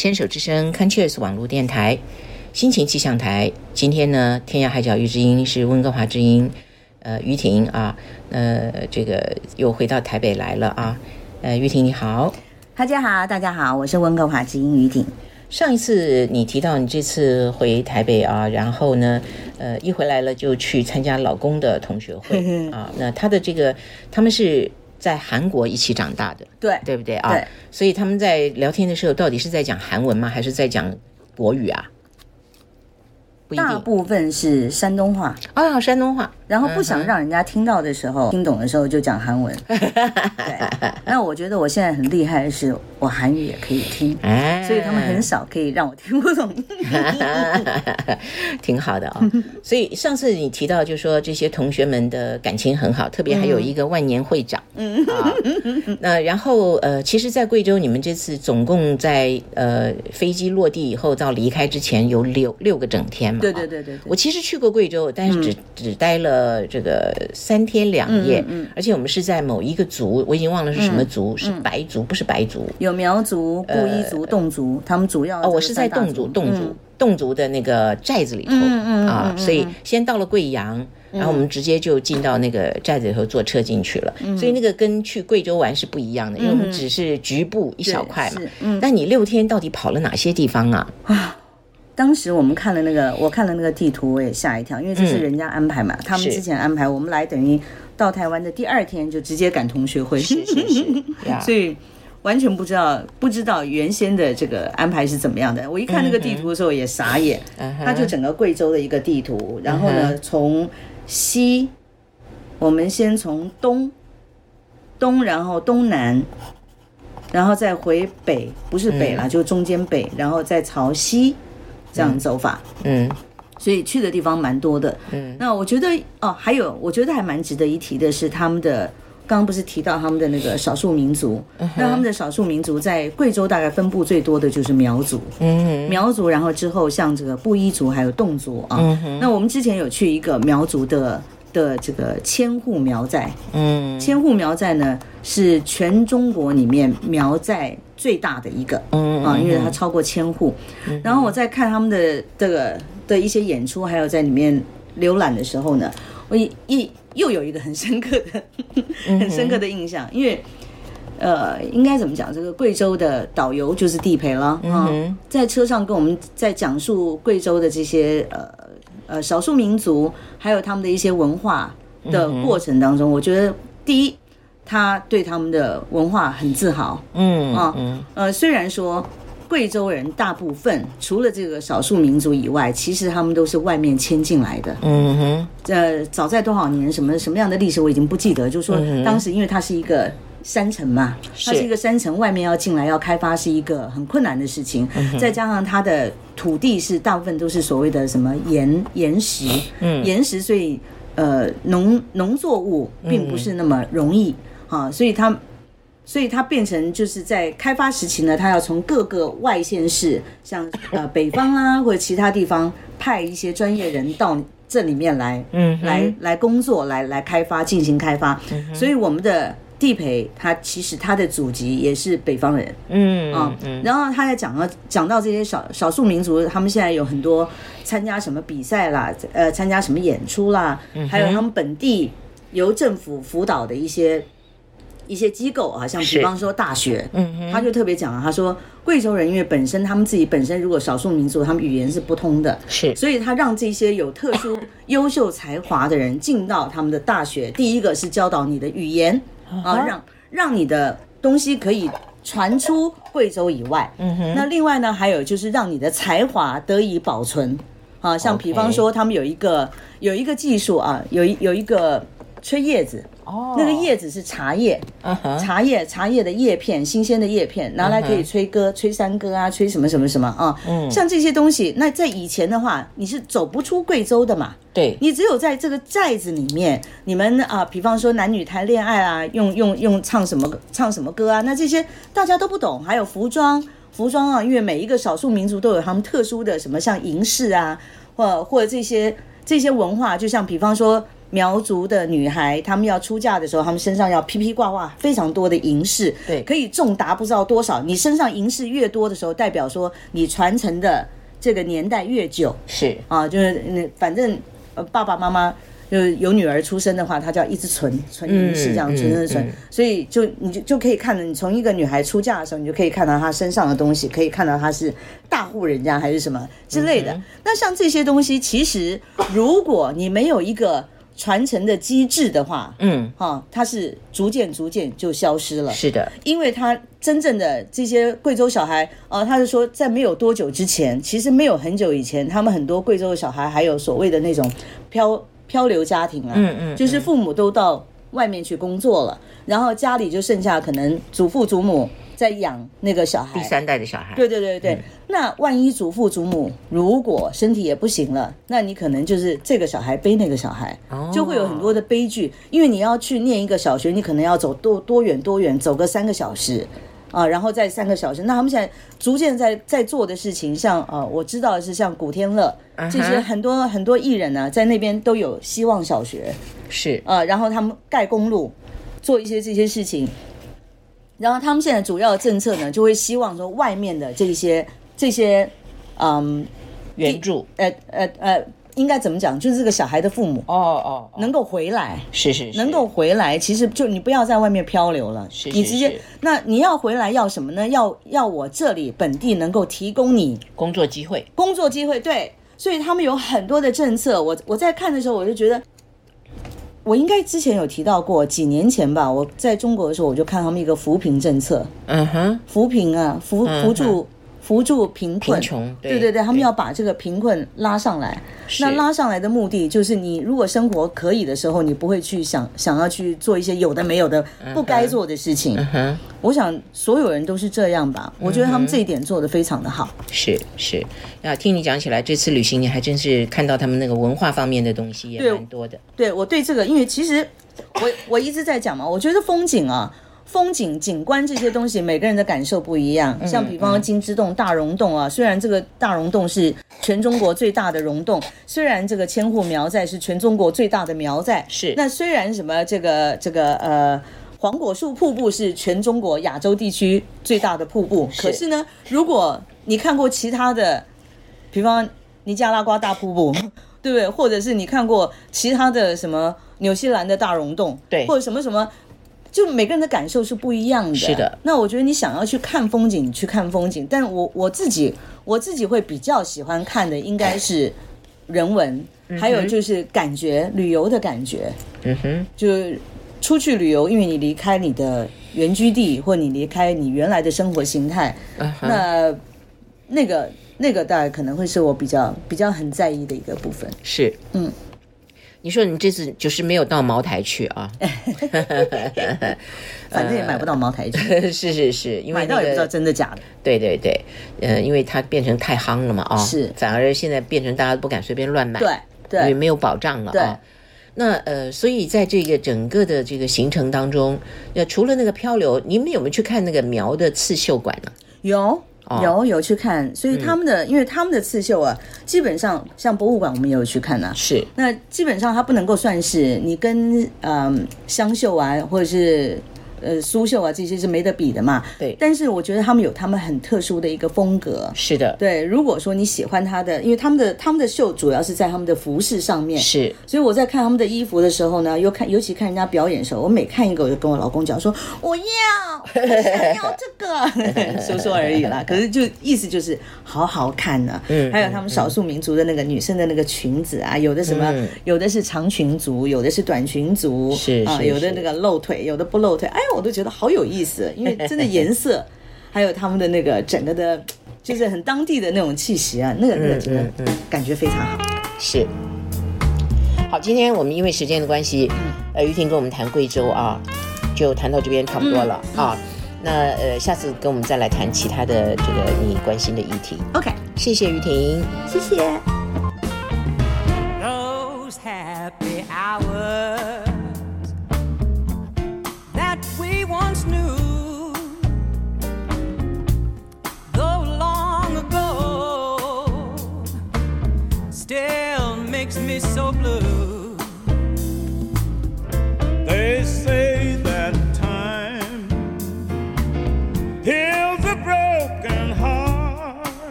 [0.00, 1.98] 牵手之声 Conscious 网络电台，
[2.54, 3.52] 心情气象台。
[3.74, 6.50] 今天呢，天涯海角遇知音是温哥华之音，
[7.00, 7.94] 呃，于婷啊，
[8.30, 10.98] 呃，这个又回到台北来了啊，
[11.42, 12.32] 呃，于婷你好，
[12.74, 15.04] 大家好，大家好，我是温哥华之音于婷。
[15.50, 19.20] 上一次你提到你这次回台北啊，然后呢，
[19.58, 22.38] 呃，一回来了就去参加老公的同学会
[22.72, 23.76] 啊，那他的这个
[24.10, 24.70] 他们是。
[25.00, 27.32] 在韩国一起长大的，对对不对啊？
[27.32, 30.94] 对，所以他们在聊天的时候，到底是在讲韩文吗，还是在讲
[31.36, 31.90] 国语啊？
[33.56, 36.30] 大部分是山东话啊，山东话。
[36.46, 39.56] 然后不想让人家听到的时候，听懂的时候就讲韩文。
[39.68, 44.18] 对，那我觉得我现在很厉害的是，我韩语也可以听，
[44.66, 46.52] 所以他们很少可以让我听不懂。
[48.60, 49.20] 挺好的啊。
[49.62, 54.60] 所以上次你提到，就说这些同学们的感情很好，特别还有一个万年会长。
[54.74, 55.32] 嗯啊。
[56.00, 63.38] 那然后呃，其实，在贵州，你们这次总共在呃飞机落地以后到离开之前有六六个整天。
[63.40, 68.44] 对对对对，我其实去过贵州，但是只只待了这个三天两夜，
[68.76, 78.54] 而且我们是在某一个族，我已经忘了是什么族，是白族，不是白族，有苗族、布依族、侗族，他们主要哦，我是在侗族，侗族，侗族的那个寨子里头
[79.06, 90.90] 啊，所以先到了贵阳，然后我们直接就进到那个寨子里头坐车进去了，所以那个跟去贵州玩是不一样的，因为我们只是局部一小块嘛，但你六天到底跑了哪些地方啊？
[91.04, 91.36] 啊。
[92.00, 97.60] 当时我们看了那个，我看了那个地图，我也吓一跳，因为这是人家安排嘛，他们之前安排，我们来等于
[97.94, 101.04] 到台湾的第二天就直接赶同学会，是是是，
[101.44, 101.76] 所以
[102.22, 105.70] 完全不知道不知道原先的这个安排是怎么样的。
[105.70, 107.38] 我一看那个地图的时候也傻眼，
[107.84, 110.66] 它就整个贵州的一个地图，然后呢从
[111.04, 111.68] 西，
[112.58, 113.92] 我们先从东
[114.98, 116.22] 东，然后东南，
[117.30, 121.36] 然后再回北，不是北了，就中间北，然后再朝西。
[121.92, 123.10] 这样走法，嗯，
[123.58, 125.88] 所以去的地方蛮多的，嗯，那我觉得
[126.20, 128.86] 哦，还有我觉得还蛮值得一提的是他们的，
[129.26, 138.78] 刚刚不是提到他们的那个少数民族，那他们的少数民族在贵州大概分布最多的就是苗族，嗯，苗族，然后之后像这个布依族还有侗族啊，
[139.20, 141.22] 那我们之前有去一个苗族的。
[141.52, 150.54] 的这个千户苗寨，嗯，千户苗寨呢是全中国里面苗寨最大的一个，嗯啊，因为它超过千户。
[151.02, 154.62] 然后我在看他们的这个的一些演出，还有在里面
[154.98, 155.90] 浏览的时候呢，
[156.28, 158.42] 我一又有一个很深刻的、
[159.06, 160.42] 很深刻的印象，因为
[161.18, 162.32] 呃，应该怎么讲？
[162.32, 164.88] 这个贵州的导游就是地陪了啊，
[165.28, 168.69] 在车上跟我们在讲述贵州的这些呃。
[169.10, 171.74] 呃，少数民族还有他们的一些文化
[172.10, 173.52] 的过程当中，我觉得
[173.84, 174.16] 第一，
[174.64, 177.02] 他对他们的文化很自豪。
[177.14, 177.74] 嗯啊，
[178.14, 179.04] 呃，虽然说
[179.48, 184.76] 贵州人大部分除了这个少数民族以外，其实他们都是外面迁进来的。
[184.82, 190.10] 嗯哼，呃，早在多少年，什么什么样的历史我已经不记得，就是说当时因为它是一个。
[190.42, 199.44] 山城嘛，它是一个山城，外面要进来要开发是一个很困难的事情，再加上它的土地是大部分都是所谓的什么岩岩石，
[199.80, 200.04] 嗯。
[200.04, 200.80] 岩石，所以
[201.14, 204.34] 呃农农作物并不是那么容易
[204.68, 205.36] 啊，所以它
[206.04, 214.36] 所以它变成就是在开发时期呢，它要从各个外县市，像呃 北方啊或者其他地方派一些专业人到
[214.66, 218.40] 这里面来，嗯，来来工作，来来开发进行开发，
[218.72, 219.54] 所以我们的。
[219.80, 223.52] 地陪他其实他的祖籍也是北方人，嗯啊，
[223.82, 227.48] 然后他在讲到讲到这些少少数民族，他们现在有很多
[227.82, 230.80] 参加什么比赛啦，呃，参加什么演出啦，
[231.10, 232.12] 还有他们本地
[232.52, 234.24] 由政府辅导的一些。
[235.08, 244.56] 一些机构啊，像比方说大学，嗯，他就特别讲啊，他说贵州人因为本身他们自己本身如果少数民族，他们语言是不通的，是，所以他让这些有特殊
[244.86, 249.20] 优秀才华的人进到他们的大学，第一个是教导你的语言
[249.64, 251.90] 啊，让让你的东西可以
[252.22, 257.58] 传出贵州以外，嗯哼，那另外呢，还有就是让你的才华得以保存。
[258.00, 259.68] 啊，像比方说他们有一个
[259.98, 262.02] 有一个技术啊，有一有一个
[262.42, 263.04] 吹叶子。
[263.24, 264.80] 哦，那个叶子是茶叶，
[265.38, 287.78] 茶叶茶叶的叶片，新鲜的叶片拿来可以吹歌，吹山歌啊，吹什么什么什么啊，嗯，像这些东西，那在以前的话，你是走不出贵州的嘛，对，你只有在这个寨子里面，你们啊，比方说男女谈恋爱啊，用用用唱什么唱什么歌啊，那这些大家都不懂，还有服装服装啊，因为每一个少数民族都有他们特殊的什么，像银饰啊，
[288.16, 289.14] 或或者这些
[289.44, 291.06] 这些文化，就像比方说。
[291.30, 297.82] 苗族的女孩，她们要出嫁的时候，她们身上要披披挂挂非常多的银饰，对，可以重达不知道多少。
[297.82, 301.06] 你身上银饰越多的时候，代表说你传承的
[301.40, 304.38] 这个年代越久，是啊，就是那反正
[304.74, 305.54] 呃爸爸妈妈。
[305.90, 314.94] 就是有女儿出生的话，她就要一直存存银饰，这样存存存，所以就你就就可以看到，你从一个女孩出嫁的时候，你就可以看到她身上的东西，可以看到她是
[315.28, 317.20] 大户人家还是什么之类的。
[317.42, 319.00] 那像这些东西，其实
[319.34, 320.86] 如果你没有一个
[321.20, 325.70] 传承的机制的话，嗯，哈，它是逐渐逐渐就消失了。
[325.70, 334.50] 是的，因为他真正的这些贵州小孩，呃，他是说在没有多久之前，其实没有很久以前，他们很多贵州的小孩还有所谓的那种
[334.88, 335.22] 漂。
[335.50, 341.90] 漂流家庭啊，嗯嗯，就是父母都到外面去工作了，然后家里就剩下可能祖父祖母
[342.20, 344.14] 在养那个小孩，第三代的小孩。
[344.14, 344.78] 对对对对，
[345.08, 350.78] 那万一祖父祖母如果身体也不行了，那你可能就是这个小孩背那个小孩，
[351.10, 356.66] 就会有很多的悲剧，因为你要去念一个小学，你可能要走多多远多远，走个三个小时。
[357.10, 362.54] 啊，然后再三个小时，那他们现在逐渐在在做的事情，像呃，我知道的是像古天乐
[362.88, 366.32] 这些很多很多艺人呢，在那边都有希望小学，
[366.68, 367.02] 是。
[367.04, 368.52] 啊，然后他们盖公路，
[369.02, 370.08] 做一些这些事情，
[371.20, 375.48] 然后他们现在主要的政策呢，就会希望说外面的这些这些
[375.98, 376.44] 嗯
[376.96, 378.44] 援助，呃呃呃。
[378.76, 379.38] 应该怎么讲？
[379.38, 387.68] 就是这个小孩的父母哦哦，能够回来是是，能够回来，其实就你不要在外面漂流了，你直接那你要回来要什么呢？
[387.68, 394.22] 要要我这里本地能够提供你工作机会，工作机会对，所以他们有很多的政策。
[394.22, 395.60] 我我在看的时候，我就觉得，
[396.82, 404.06] 我应该之前有提到过，几年前吧，我在中国的时候，我就看他们一个扶贫政策，嗯哼，扶贫啊，扶扶助。
[404.50, 405.40] 扶助贫困，
[405.80, 408.20] 对对对，他们要把这个贫困拉上来。
[408.58, 415.56] 那拉上来的目的就是，你如果生活可以的时候，你不会去想想要去做一些有的没有的不该做的事情。
[416.20, 418.12] 我想所有人都是这样吧。
[418.18, 419.88] 我觉得他们这一点做的非常的好。
[420.10, 420.84] 是是，
[421.22, 425.78] 要听你讲起来，这次旅行你还真是看到他们那个文化方面的东西也蛮多的。
[425.94, 427.24] 对我对这个，因为其实
[427.74, 429.94] 我我一直在讲嘛，我觉得风景啊。
[430.30, 433.18] 风景、景观这些东西，每个人的感受不一样。
[433.26, 444.00] 像比方金之洞、大溶洞啊，虽然这个大溶洞是全中国最大的溶洞，虽然这个千户苗寨是全中国最大的苗寨，是那虽然什么这个这个呃
[444.38, 450.84] 黄果树瀑布是全中国亚洲地区最大的瀑布，可是呢，如果你看过其他的，
[451.50, 451.88] 比方
[452.22, 453.32] 尼加拉瓜大瀑布，
[453.82, 454.08] 对不对？
[454.08, 458.70] 或者是你看过其他的什么纽西兰的大溶洞，对，或者什么什么。
[459.32, 460.94] 就每个人的感受是不一样的。
[460.94, 461.38] 是的。
[461.42, 463.86] 那我觉得你想要去看风景，去看风景。
[463.88, 464.94] 但我我自己，
[465.24, 467.72] 我自己会比较喜欢看的应该是
[468.26, 468.84] 人文，
[469.18, 471.52] 还有就是感觉旅游的感觉。
[471.82, 472.26] 嗯哼。
[472.36, 472.48] 就
[473.20, 478.16] 出去旅游，因为你离开你的原居地，或你离开你原来的生活形态，
[478.62, 479.14] 那
[479.88, 483.70] 那个那个大概可能会是我比较比较很在意的一个部分。
[483.82, 484.12] 是。
[484.32, 484.50] 嗯。
[485.42, 487.70] 你说你这次就是没有到茅台去啊？
[489.88, 490.98] 反正也买不到茅台去。
[491.32, 493.22] 是是是，因为买到也不知道真的假的。
[493.42, 493.98] 对对对，
[494.40, 498.76] 呃，因为它变成太夯了嘛啊，是，反而现在变成大家都不敢随便乱买，对
[499.08, 500.38] 对，因为没有保障了啊。
[500.94, 504.18] 那呃，所以在这个整个的这个行程当中，
[504.54, 507.92] 呃，除了那个漂流，你们有没有去看那个苗的刺绣馆呢？
[508.22, 508.62] 有。
[509.02, 514.12] 有有去看，所以他们的，因为他们的刺绣啊，基本上像博物馆，我们也有去看呐。
[514.14, 519.38] 是，那基本上它不能够算是你跟嗯湘绣啊，或者是。
[519.80, 521.64] 呃，苏绣啊，这些是没得比的嘛。
[521.78, 521.96] 对。
[521.98, 524.70] 但是我觉得他们有他们很特殊的一个风格。
[524.74, 525.14] 是的。
[525.18, 529.60] 对，如果说你喜欢他的，因为他们的他们的绣主要是在他们的服饰上面。
[529.60, 529.94] 是。
[530.06, 535.22] 所以我在看他们的衣服的时候呢，又看，尤其看人家表演的时候，我每看一个，我就跟我老公讲说，我要，
[535.94, 538.64] 我想要这个，说说而已啦。
[538.66, 541.00] 可是就意思就是好好看呢。
[541.08, 541.32] 嗯。
[541.32, 544.52] 还有他们少数民族的那个女生的那个裙子啊，有的什么，
[544.84, 549.48] 有的是长裙族，有的是短裙族，是啊，有的那个露腿，有的不露腿。
[549.48, 549.60] 哎。
[549.74, 552.04] 我都觉得好有意思，因为真的颜色，
[552.50, 554.02] 还有他们的那个整个的，
[554.42, 557.98] 就是很当地的那种气息啊，那个那个真的感觉非常好。
[558.38, 558.66] 是，
[560.10, 561.70] 好，今天我们因为时间的关系，
[562.14, 563.60] 呃，于婷跟我们谈贵州啊，
[564.14, 565.76] 就谈到这边差不多了啊。
[566.22, 569.96] 那呃，下次跟我们再来谈其他的这个你关心的议题。
[570.14, 572.39] OK，谢谢于婷，谢谢。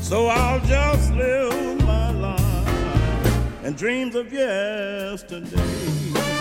[0.00, 6.35] So I'll just live my life and dreams of yesterday.